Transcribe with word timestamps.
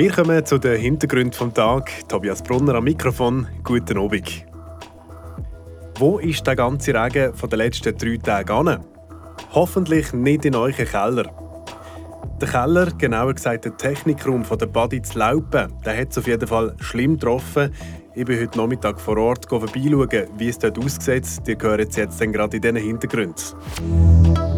Wir 0.00 0.10
kommen 0.12 0.46
zu 0.46 0.56
den 0.56 0.80
Hintergründen 0.80 1.34
vom 1.34 1.52
Tag. 1.52 1.90
Tobias 2.08 2.42
Brunner 2.42 2.76
am 2.76 2.84
Mikrofon. 2.84 3.46
Guten 3.62 3.98
Abend. 3.98 4.46
Wo 5.98 6.18
ist 6.18 6.46
der 6.46 6.56
ganze 6.56 6.94
Regen 6.94 7.34
von 7.34 7.50
den 7.50 7.58
letzten 7.58 7.94
drei 7.98 8.16
Tagen 8.16 8.66
an? 8.66 8.82
Hoffentlich 9.52 10.14
nicht 10.14 10.46
in 10.46 10.54
euren 10.54 10.72
Keller. 10.72 11.24
Der 12.40 12.48
Keller, 12.48 12.86
genauer 12.96 13.34
gesagt 13.34 13.66
der 13.66 13.76
Technikraum 13.76 14.42
von 14.42 14.56
der 14.56 14.68
Badi 14.68 15.02
zu 15.02 15.18
Laupen, 15.18 15.70
der 15.84 16.00
hat 16.00 16.12
es 16.12 16.16
auf 16.16 16.26
jeden 16.26 16.48
Fall 16.48 16.74
schlimm 16.80 17.18
getroffen. 17.18 17.70
Ich 18.14 18.24
bin 18.24 18.40
heute 18.40 18.56
Nachmittag 18.56 18.98
vor 18.98 19.18
Ort 19.18 19.50
vorbeischauen, 19.50 20.28
wie 20.38 20.48
es 20.48 20.58
dort 20.58 20.78
aussieht. 20.78 21.26
Hört 21.60 21.90
es 21.90 21.96
jetzt 21.96 22.18
gerade 22.18 22.56
in 22.56 22.62
diesen 22.62 22.76
Hintergründen. 22.76 24.49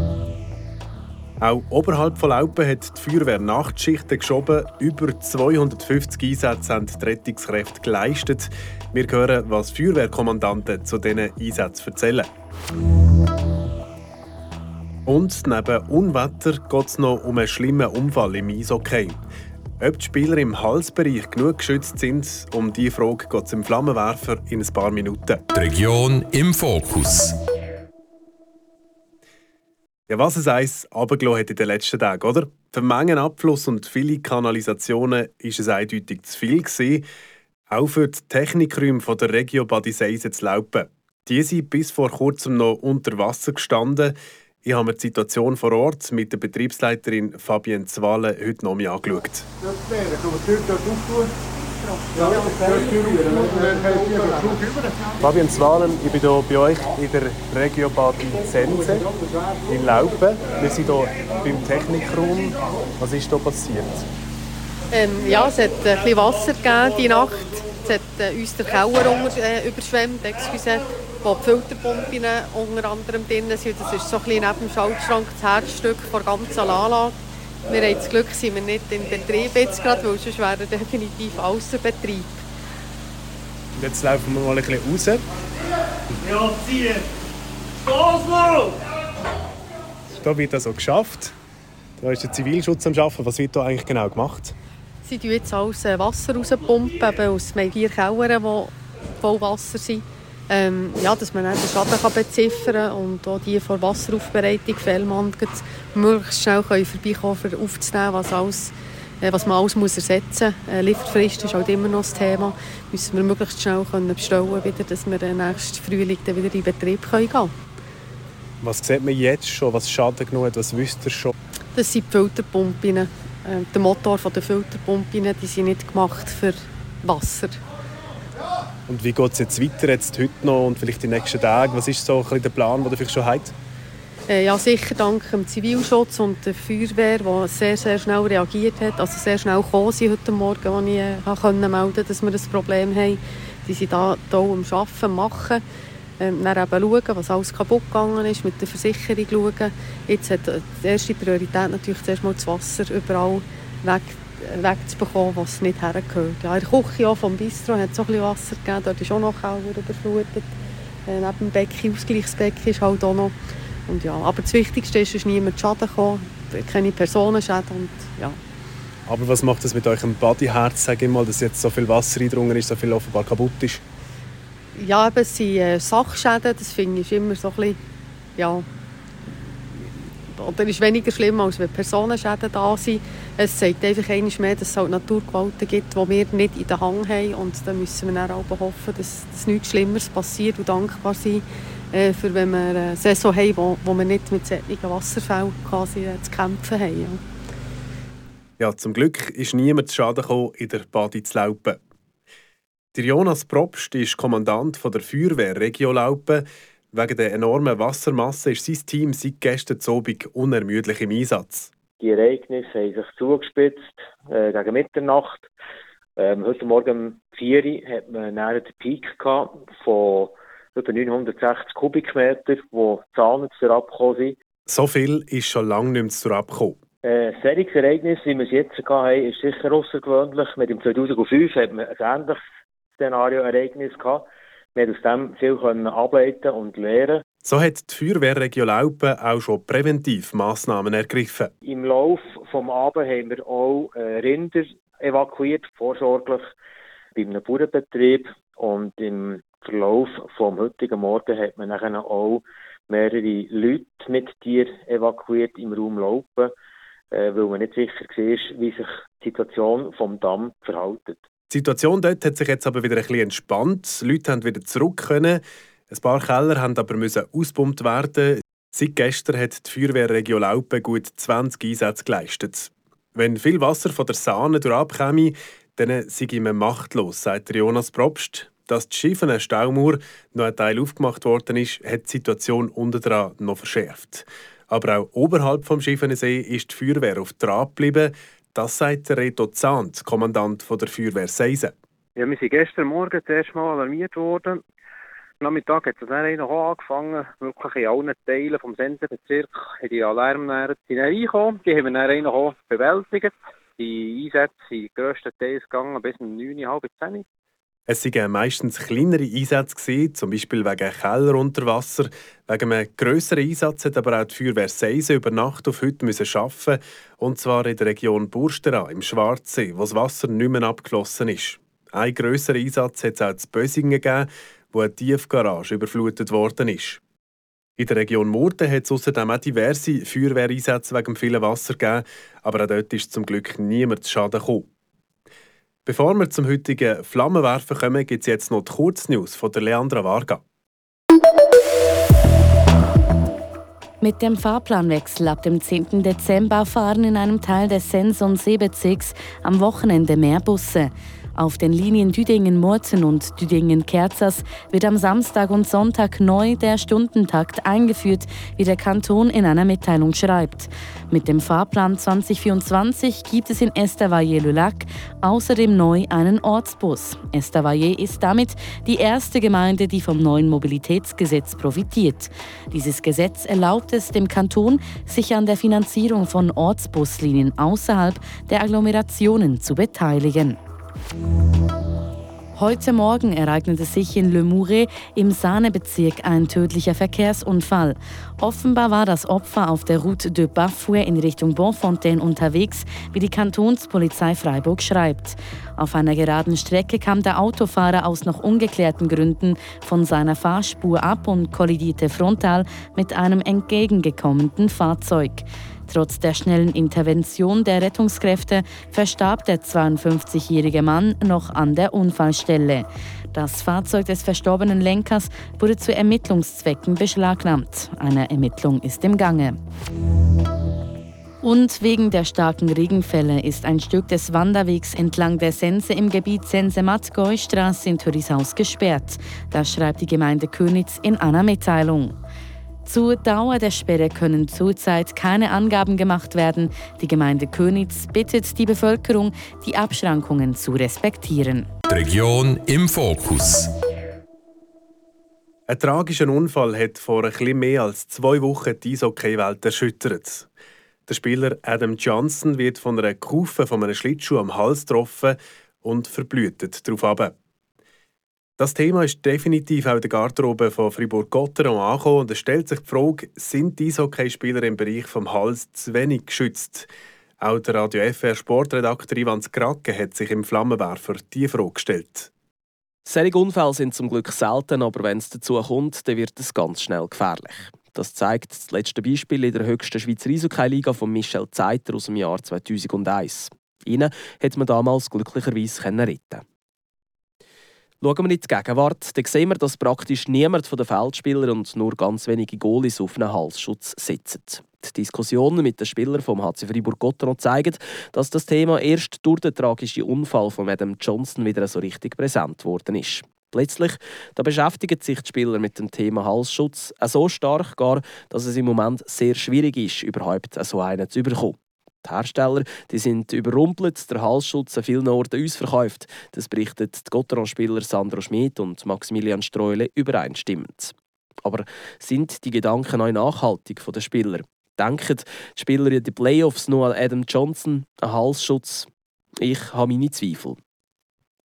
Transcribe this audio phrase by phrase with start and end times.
[1.43, 4.65] Auch oberhalb von Laupen hat die Feuerwehr Nachtschichten geschoben.
[4.79, 8.49] Über 250 Einsätze haben die Rettungskräfte geleistet.
[8.93, 12.27] Wir hören, was Feuerwehrkommandanten zu diesen Einsätzen erzählen.
[15.05, 19.09] Und neben Unwetter geht es noch um einen schlimmen Unfall im Eishockey.
[19.85, 24.37] Ob die Spieler im Halsbereich genug geschützt sind, um diese Frage geht es im Flammenwerfer
[24.49, 25.41] in ein paar Minuten.
[25.57, 27.35] Die Region im Fokus.
[30.13, 32.47] Ja, was es eins runtergelassen hat in den letzten Tagen, oder?
[32.71, 36.63] Für Mengenabfluss und viele Kanalisationen war es eindeutig zu viel.
[36.63, 37.07] Gewesen.
[37.71, 40.91] Auch für die Technikräume der Regio Badiseise zu laufen.
[41.29, 44.13] Die sind bis vor kurzem noch unter Wasser gestanden.
[44.61, 48.89] Ich habe mir die Situation vor Ort mit der Betriebsleiterin Fabienne Zwale heute noch einmal
[48.89, 49.31] angeschaut.
[55.21, 57.23] Fabian Zwalen, ich bin hier bei euch in der
[57.55, 58.15] Regio Bad
[58.51, 59.01] Sense
[59.71, 60.37] in Laupen.
[60.61, 61.09] Wir sind hier
[61.45, 62.53] beim Technikraum.
[63.01, 63.85] Was ist hier passiert?
[64.93, 67.33] Ähm, ja, es hat ein bisschen Wasser gegeben die Nacht.
[67.85, 70.81] Es hat äh, uns der Keller unter, äh, überschwemmt, excuse,
[71.23, 73.77] wo die Filterpumpen unter anderem drin sind.
[73.81, 77.13] Das ist so ein bisschen neben dem Schaltschrank das Herzstück der ganzen Anlage.
[77.71, 81.39] Wir haben das Glück, sind wir nicht in Betrieb jetzt gerade, weil sonst wäre definitiv
[81.39, 82.25] außer Betrieb.
[83.77, 85.07] Und jetzt laufen wir mal ein bisschen raus.
[86.29, 86.91] Ja, zieh!
[87.87, 88.73] Oslo!
[90.23, 91.33] Hier wird das so geschafft.
[92.01, 93.25] Da ist der Zivilschutz am Arbeiten.
[93.25, 94.55] Was wird hier eigentlich genau gemacht?
[95.09, 100.03] Sie pumpen jetzt alles äh, Wasser rauspumpen, eben aus vier Kellern, die voll Wasser sind.
[100.49, 105.33] Ähm, ja, dass man den Schaden kann beziffern kann und auch die vor Wasseraufbereitung Fellmann
[105.95, 108.73] möglichst schnell vorbeikommen können, um aufzunehmen, was, alles,
[109.21, 110.75] äh, was man alles muss ersetzen muss.
[110.75, 112.53] Äh, Lieferfrist ist halt immer noch das Thema.
[112.91, 116.63] Müssen wir möglichst schnell können bestellen wieder, dass wir äh, nächsten Frühling dann wieder in
[116.63, 117.51] Betrieb können gehen
[118.63, 121.33] Was sieht man jetzt schon, was Schaden genug hat, was wisst ihr schon?
[121.77, 122.97] Das sind die Filterpumpen.
[122.97, 123.07] Äh,
[123.73, 126.53] der Motor der Filterpumpen die sind nicht gemacht für
[127.05, 127.49] Wasser.
[128.93, 131.75] Und wie geht es jetzt weiter, jetzt heute noch und vielleicht die nächsten Tage?
[131.75, 133.51] Was ist so ein bisschen der Plan, den ihr schon habt?
[134.29, 139.01] Äh, ja, sicher dank dem Zivilschutz und der Feuerwehr, die sehr, sehr schnell reagiert hat.
[139.01, 142.41] Also sehr schnell gekommen sind heute Morgen, als ich äh, konnte melden dass wir ein
[142.53, 143.17] Problem haben.
[143.67, 145.63] Die sind da, hier am Arbeiten, machen.
[146.21, 149.73] Ähm, dann eben schauen, was alles kaputt gegangen ist, mit der Versicherung schauen.
[150.07, 153.41] Jetzt hat äh, die erste Priorität natürlich zuerst mal das Wasser überall
[153.85, 154.03] weg
[154.61, 156.37] wegzubekommen, was nicht hergehört.
[156.43, 159.01] Ja, in der Küche auch vom Bistro hat es auch ein bisschen Wasser gegeben, dort
[159.01, 160.45] ist auch noch Keller überflutet.
[161.07, 163.31] Äh, neben dem Becken, Ausgleichsbecken ist halt auch noch.
[163.89, 166.21] Und ja, aber das Wichtigste ist, dass niemand Schaden gekommen,
[166.73, 167.89] keine Personenschäden und
[168.21, 168.31] ja.
[169.09, 172.21] Aber was macht das mit eurem Bodyherz, sage ich mal, dass jetzt so viel Wasser
[172.21, 173.81] eindrungen ist, so viel offenbar kaputt ist?
[174.87, 177.77] Ja, eben, es sind äh, Sachschäden, das finde ich immer so ein bisschen,
[178.37, 178.63] ja,
[180.41, 183.01] oder ist weniger schlimm, als wenn Personenschäden da sind.
[183.37, 186.81] Es zeigt einfach einmal mehr, dass es halt Naturgewalten gibt, die wir nicht in der
[186.81, 187.35] Hand haben.
[187.35, 191.43] Und da müssen wir dann auch hoffen, dass, dass nichts Schlimmeres passiert und dankbar sein,
[191.93, 196.07] äh, für wenn wir eine Saison haben, wo, wo wir nicht mit solchen Wasserfällen quasi,
[196.07, 197.19] äh, zu kämpfen haben.
[198.59, 198.69] Ja.
[198.69, 198.77] ja.
[198.77, 201.77] zum Glück ist niemand zu Schaden gekommen, in der Badi zu laufen.
[202.95, 206.47] Der Jonas Probst ist Kommandant der Feuerwehr Regio Laupen.
[206.95, 211.71] Wegen der enormen Wassermasse ist sein Team seit gestern Abend unermüdlich im Einsatz.
[212.03, 213.81] Die Ereignisse haben sich zugespitzt
[214.29, 215.41] äh, gegen Mitternacht.
[216.17, 220.29] Ähm, heute Morgen um 4 Uhr hat man den Peak gehabt von
[220.75, 224.39] über 960 Kubikmeter, die Zahlen zur abgekommen sind.
[224.67, 226.77] So viel ist schon lange nicht mehr zur abgekommen.
[227.01, 230.49] Äh, ein Ereignis, wie wir es jetzt hatten, ist sicher außergewöhnlich.
[230.57, 232.43] Mit dem 2005 hat man ein ähnliches
[232.97, 234.29] Szenario-Ereignis gehabt.
[234.75, 237.23] Wir aus dem viel können ableiten und lernen.
[237.43, 241.49] So hat die Feuerwehr Region Laupen auch schon präventiv Massnahmen ergriffen.
[241.61, 244.65] Im Laufe des Abends haben wir auch äh, Rinder
[244.99, 246.41] evakuiert, vorsorglich
[247.15, 248.29] bei einem Bauernbetrieb.
[248.57, 252.43] Und im Verlauf des heutigen Morgen hat man dann auch
[252.89, 256.51] mehrere Leute mit Tieren evakuiert im Raum Laupen,
[257.11, 258.87] äh, weil man nicht sicher war, wie sich
[259.23, 261.19] die Situation vom Damm verhält.
[261.53, 264.01] Die Situation dort hat sich jetzt aber wieder ein bisschen entspannt.
[264.01, 265.41] Die Leute haben wieder zurück können.
[265.91, 268.41] Ein paar Keller haben aber müssen ausgepumpt werden.
[268.75, 272.71] Seit gestern hat die Feuerwehr Region Laupen gut 20 Einsätze geleistet.
[273.13, 275.35] Wenn viel Wasser von der Sahne durchkäme,
[275.77, 278.51] dann sei man machtlos, sagt Jonas Probst.
[278.67, 279.99] Dass die schiefene Staumauer
[280.33, 284.25] noch ein Teil aufgemacht worden ist, hat die Situation unten dran noch verschärft.
[284.69, 288.15] Aber auch oberhalb vom Schiffenensee ist die Feuerwehr auf Draht geblieben.
[288.55, 291.73] Das sagt Reto Zahnt, Kommandant der Feuerwehr Seisen.
[292.15, 294.63] Ja, wir sind gestern Morgen das erste Mal alarmiert worden.
[295.41, 299.59] Am Nachmittag hat es dann noch angefangen, wirklich in allen Teilen des Sensenbezirks
[299.91, 301.63] die Alarmnähre reingekommen.
[301.65, 303.35] Die haben wir dann auch bewältigt.
[303.79, 307.25] Die Einsätze sind grösstenteils gegangen bis um 9, halb 10
[307.85, 312.09] es waren meistens kleinere Einsätze, zum Beispiel wegen Keller unter Wasser.
[312.47, 316.83] Wegen einem grösseren Einsatz hat aber auch die Feuerwehr Seisen über Nacht auf heute arbeiten
[317.17, 321.59] und zwar in der Region Burstera im Schwarzsee, wo das Wasser nicht mehr abgeschlossen ist.
[321.91, 324.31] Ein grösserer Einsatz hat es auch in Bösingen gegeben,
[324.71, 327.01] wo eine Tiefgarage überflutet worden ist.
[327.77, 332.05] In der Region Murten hat es außerdem auch diverse Feuerwehreinsätze wegen vielen Wasser gegeben,
[332.43, 334.72] aber auch dort ist zum Glück niemand zu Schaden gekommen.
[335.85, 340.05] Bevor wir zum heutigen Flammenwerfen kommen, gibt es jetzt noch die Kurznews von der Leandra
[340.05, 340.41] Varga.
[344.01, 346.05] Mit dem Fahrplanwechsel ab dem 10.
[346.05, 349.13] Dezember fahren in einem Teil des Sens- und Seebezirks
[349.43, 350.91] am Wochenende mehr Busse.
[351.35, 358.27] Auf den Linien Düdingen-Murten und Düdingen-Kerzers wird am Samstag und Sonntag neu der Stundentakt eingeführt,
[358.57, 360.69] wie der Kanton in einer Mitteilung schreibt.
[361.11, 364.85] Mit dem Fahrplan 2024 gibt es in Estavayer-le-Lac
[365.23, 367.19] außerdem neu einen Ortsbus.
[367.33, 368.55] Estavayer ist damit
[368.87, 372.31] die erste Gemeinde, die vom neuen Mobilitätsgesetz profitiert.
[372.73, 378.19] Dieses Gesetz erlaubt es dem Kanton, sich an der Finanzierung von Ortsbuslinien außerhalb
[378.51, 380.59] der Agglomerationen zu beteiligen.
[382.63, 387.97] Heute Morgen ereignete sich in Le Mouret im Sahnebezirk ein tödlicher Verkehrsunfall.
[388.41, 393.31] Offenbar war das Opfer auf der Route de Bafouet in Richtung Bonfontaine unterwegs, wie die
[393.31, 395.35] Kantonspolizei Freiburg schreibt.
[395.77, 401.27] Auf einer geraden Strecke kam der Autofahrer aus noch ungeklärten Gründen von seiner Fahrspur ab
[401.27, 402.65] und kollidierte frontal
[402.95, 405.33] mit einem entgegengekommenen Fahrzeug.
[405.93, 412.85] Trotz der schnellen Intervention der Rettungskräfte verstarb der 52-jährige Mann noch an der Unfallstelle.
[413.33, 417.91] Das Fahrzeug des verstorbenen Lenkers wurde zu Ermittlungszwecken beschlagnahmt.
[417.99, 419.57] Eine Ermittlung ist im Gange.
[421.43, 426.45] Und wegen der starken Regenfälle ist ein Stück des Wanderwegs entlang der Sense im Gebiet
[426.45, 429.19] Sense-Matgoi-Straße in Törishaus gesperrt.
[429.51, 432.15] Das schreibt die Gemeinde Könitz in einer Mitteilung.
[432.85, 436.71] Zur Dauer der Sperre können zurzeit keine Angaben gemacht werden.
[437.01, 439.33] Die Gemeinde Könitz bittet die Bevölkerung,
[439.65, 441.67] die Abschrankungen zu respektieren.
[441.91, 443.69] Die Region im Fokus.
[445.67, 450.51] Ein tragischer Unfall hat vor etwas mehr als zwei Wochen die Eishockey-Welt erschüttert.
[451.09, 455.37] Der Spieler Adam Johnson wird von einer Kufe von einem Schlittschuh am Hals getroffen
[455.81, 457.37] und verblühtet darauf ab.
[458.63, 462.79] Das Thema ist definitiv auch in der Garderobe von Fribourg-Gotteron angekommen und es stellt sich
[462.79, 466.87] die Frage, sind die Eishockeyspieler im Bereich vom Hals zu wenig geschützt?
[467.39, 472.31] Auch der Radio FR Sportredakteur Ivan Skrake hat sich im Flammenwerfer die Frage gestellt.
[473.03, 476.83] Solche Unfälle sind zum Glück selten, aber wenn es dazu kommt, dann wird es ganz
[476.83, 477.57] schnell gefährlich.
[477.95, 482.15] Das zeigt das letzte Beispiel in der höchsten Schweizer Eishockey-Liga von Michel Zeiter aus dem
[482.15, 483.49] Jahr 2001.
[483.87, 486.52] Ihn hat man damals glücklicherweise retten
[488.05, 491.77] Schauen wir in die Gegenwart, dann sehen wir, dass praktisch niemand von den Feldspielern und
[491.77, 494.41] nur ganz wenige Goalies auf einen Halsschutz sitzen.
[494.85, 497.77] Die Diskussionen mit den Spielern vom HC Fribourg-Gotteron zeigen,
[498.11, 502.65] dass das Thema erst durch den tragischen Unfall von Adam Johnson wieder so richtig präsent
[502.65, 503.23] worden ist.
[503.53, 503.93] Plötzlich
[504.35, 508.65] da beschäftigen sich die Spieler mit dem Thema Halsschutz so stark gar, dass es im
[508.65, 511.57] Moment sehr schwierig ist, überhaupt so einen zu bekommen.
[512.05, 516.07] Die Hersteller die sind überrumpelt, der Halsschutz an vielen Orten ausverkauft.
[516.33, 520.93] Das berichtet die Gotteron-Spieler Sandro Schmid und Maximilian Streule übereinstimmend.
[521.43, 521.65] Aber
[521.99, 524.43] sind die Gedanken neu nachhaltig von den Spielern?
[524.79, 528.87] Denken die Spieler in den Playoffs nur an Adam Johnson, einen Halsschutz?
[529.39, 530.57] Ich habe meine Zweifel.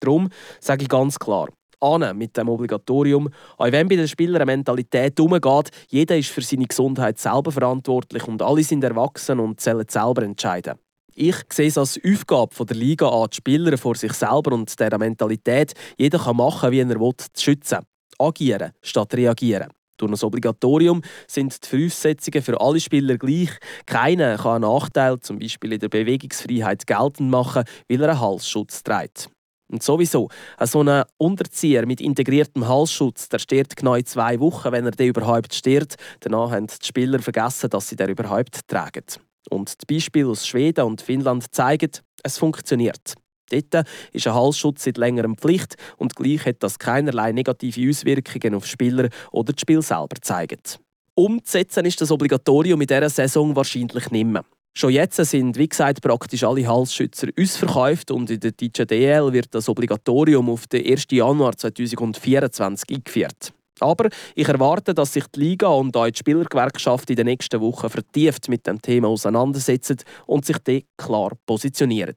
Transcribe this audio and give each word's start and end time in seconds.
Darum 0.01 0.29
sage 0.61 0.83
ich 0.83 0.89
ganz 0.89 1.19
klar, 1.19 1.49
an 1.81 2.17
mit 2.17 2.37
dem 2.37 2.49
Obligatorium. 2.49 3.29
Auch 3.57 3.73
wenn 3.73 3.89
bei 3.89 3.97
den 3.97 4.09
Spielern 4.09 4.43
eine 4.43 4.47
Mentalität 4.47 5.19
umgeht, 5.21 5.71
jeder 5.89 6.17
ist 6.17 6.31
für 6.31 6.43
seine 6.43 6.67
Gesundheit 6.67 7.19
selber 7.19 7.53
verantwortlich 7.53 8.27
und 8.27 8.43
alle 8.43 8.63
sind 8.63 8.85
erwachsen 8.85 9.41
und 9.41 9.61
sollen 9.61 9.87
selber 9.89 10.23
entscheiden. 10.23 10.79
Ich 11.15 11.37
sehe 11.51 11.69
es 11.69 11.79
als 11.79 11.99
Aufgabe 12.07 12.67
der 12.67 12.77
Liga 12.77 13.09
an, 13.09 13.29
die 13.33 13.37
Spieler 13.37 13.79
vor 13.79 13.95
sich 13.95 14.13
selber 14.13 14.53
und 14.53 14.79
dieser 14.79 14.99
Mentalität, 14.99 15.73
jeder 15.97 16.19
kann 16.19 16.37
machen, 16.37 16.71
wie 16.71 16.81
er 16.81 17.01
will, 17.01 17.13
zu 17.17 17.43
schützen. 17.43 17.79
Agieren 18.19 18.73
statt 18.83 19.15
reagieren. 19.15 19.71
Durch 19.97 20.11
das 20.11 20.25
Obligatorium 20.25 21.01
sind 21.27 21.57
die 21.65 21.69
Voraussetzungen 21.69 22.43
für 22.43 22.61
alle 22.61 22.81
Spieler 22.81 23.17
gleich. 23.17 23.51
Keiner 23.87 24.37
kann 24.37 24.63
einen 24.63 24.71
Nachteil, 24.71 25.19
zum 25.21 25.39
Beispiel 25.39 25.73
in 25.73 25.81
der 25.81 25.89
Bewegungsfreiheit, 25.89 26.87
geltend 26.87 27.31
machen, 27.31 27.65
weil 27.89 28.03
er 28.03 28.11
einen 28.11 28.21
Halsschutz 28.21 28.83
trägt. 28.83 29.31
Und 29.69 29.83
sowieso, 29.83 30.29
so 30.63 30.83
ein 30.83 31.05
Unterzieher 31.17 31.87
mit 31.87 32.01
integriertem 32.01 32.69
Halsschutz, 32.69 33.29
der 33.29 33.41
stirbt 33.41 33.77
genau 33.77 34.01
zwei 34.03 34.39
Wochen, 34.39 34.71
wenn 34.71 34.85
er 34.85 34.93
den 34.93 35.09
überhaupt 35.09 35.55
stirbt. 35.55 35.97
Danach 36.21 36.53
haben 36.53 36.69
die 36.69 36.87
Spieler 36.87 37.19
vergessen, 37.19 37.71
dass 37.71 37.89
sie 37.89 37.97
den 37.97 38.11
überhaupt 38.11 38.69
tragen. 38.69 39.05
Und 39.51 39.75
die 39.83 39.95
Beispiele 39.95 40.29
aus 40.29 40.47
Schweden 40.47 40.85
und 40.85 41.03
Finnland 41.03 41.53
zeigen, 41.53 41.91
es 42.23 42.39
funktioniert. 42.39 43.15
Dort 43.51 43.87
ist 44.13 44.27
ein 44.27 44.35
Halsschutz 44.35 44.85
seit 44.85 44.99
längerem 44.99 45.37
Pflicht 45.37 45.77
und 45.99 46.17
gleich 46.17 46.45
hat 46.47 46.63
das 46.63 46.79
keinerlei 46.79 47.33
negative 47.33 47.89
Auswirkungen 47.89 48.55
auf 48.55 48.67
Spieler 48.67 49.09
oder 49.31 49.53
das 49.53 49.61
Spiel 49.61 49.83
selber 49.83 50.15
gezeigt. 50.15 50.81
Umzusetzen 51.15 51.87
ist 51.87 52.01
das 52.01 52.11
Obligatorium 52.11 52.81
in 52.81 52.89
dieser 52.89 53.09
Saison 53.09 53.55
wahrscheinlich 53.55 54.11
nicht 54.11 54.27
mehr. 54.27 54.45
Schon 54.79 54.91
jetzt 54.91 55.17
sind, 55.17 55.57
wie 55.57 55.71
gesagt, 55.71 56.03
praktisch 56.03 56.45
alle 56.45 56.69
Halsschützer 56.69 57.29
ausverkauft 57.41 58.11
und 58.11 58.29
in 58.29 58.41
der 58.41 58.53
DJDL 58.53 59.33
wird 59.33 59.55
das 59.55 59.71
Obligatorium 59.71 60.51
auf 60.51 60.67
den 60.67 60.85
1. 60.85 61.07
Januar 61.13 61.57
2024 61.57 62.95
eingeführt. 62.95 63.55
Aber 63.81 64.11
ich 64.35 64.47
erwarte, 64.47 64.93
dass 64.93 65.15
sich 65.15 65.25
die 65.29 65.41
Liga 65.41 65.69
und 65.69 65.97
auch 65.97 66.07
die 66.07 66.19
Spielergewerkschaft 66.19 67.09
in 67.09 67.17
den 67.17 67.25
nächsten 67.25 67.59
Wochen 67.63 67.89
vertieft 67.89 68.51
mit 68.51 68.67
dem 68.67 68.83
Thema 68.83 69.09
auseinandersetzen 69.09 69.97
und 70.27 70.45
sich 70.45 70.59
dort 70.59 70.85
klar 70.99 71.33
positionieren. 71.47 72.17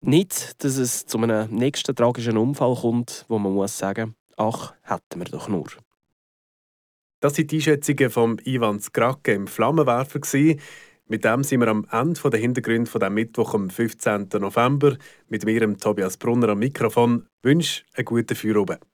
Nicht, 0.00 0.62
dass 0.62 0.76
es 0.76 1.06
zu 1.06 1.18
einem 1.18 1.52
nächsten 1.52 1.96
tragischen 1.96 2.36
Unfall 2.36 2.76
kommt, 2.76 3.24
wo 3.26 3.40
man 3.40 3.52
muss 3.52 3.76
sagen, 3.76 4.14
ach, 4.36 4.74
hätten 4.82 5.18
wir 5.18 5.24
doch 5.24 5.48
nur. 5.48 5.66
Das 7.18 7.34
sind 7.34 7.50
die 7.50 7.56
Einschätzungen 7.56 8.10
von 8.10 8.40
Ivan 8.44 8.78
Skrake 8.78 9.32
im 9.32 9.48
Flammenwerfer. 9.48 10.20
Mit 11.08 11.24
dem 11.24 11.44
sind 11.44 11.60
wir 11.60 11.68
am 11.68 11.86
Ende 11.92 12.30
der 12.30 12.40
Hintergründe 12.40 12.90
von 12.90 13.00
dem 13.00 13.14
Mittwoch 13.14 13.54
am 13.54 13.70
15. 13.70 14.28
November. 14.40 14.96
Mit 15.28 15.44
mir, 15.44 15.78
Tobias 15.78 16.16
Brunner, 16.16 16.48
am 16.48 16.58
Mikrofon. 16.58 17.28
Ich 17.38 17.44
wünsche 17.44 17.84
einen 17.94 18.04
guten 18.04 18.34
Feierabend. 18.34 18.86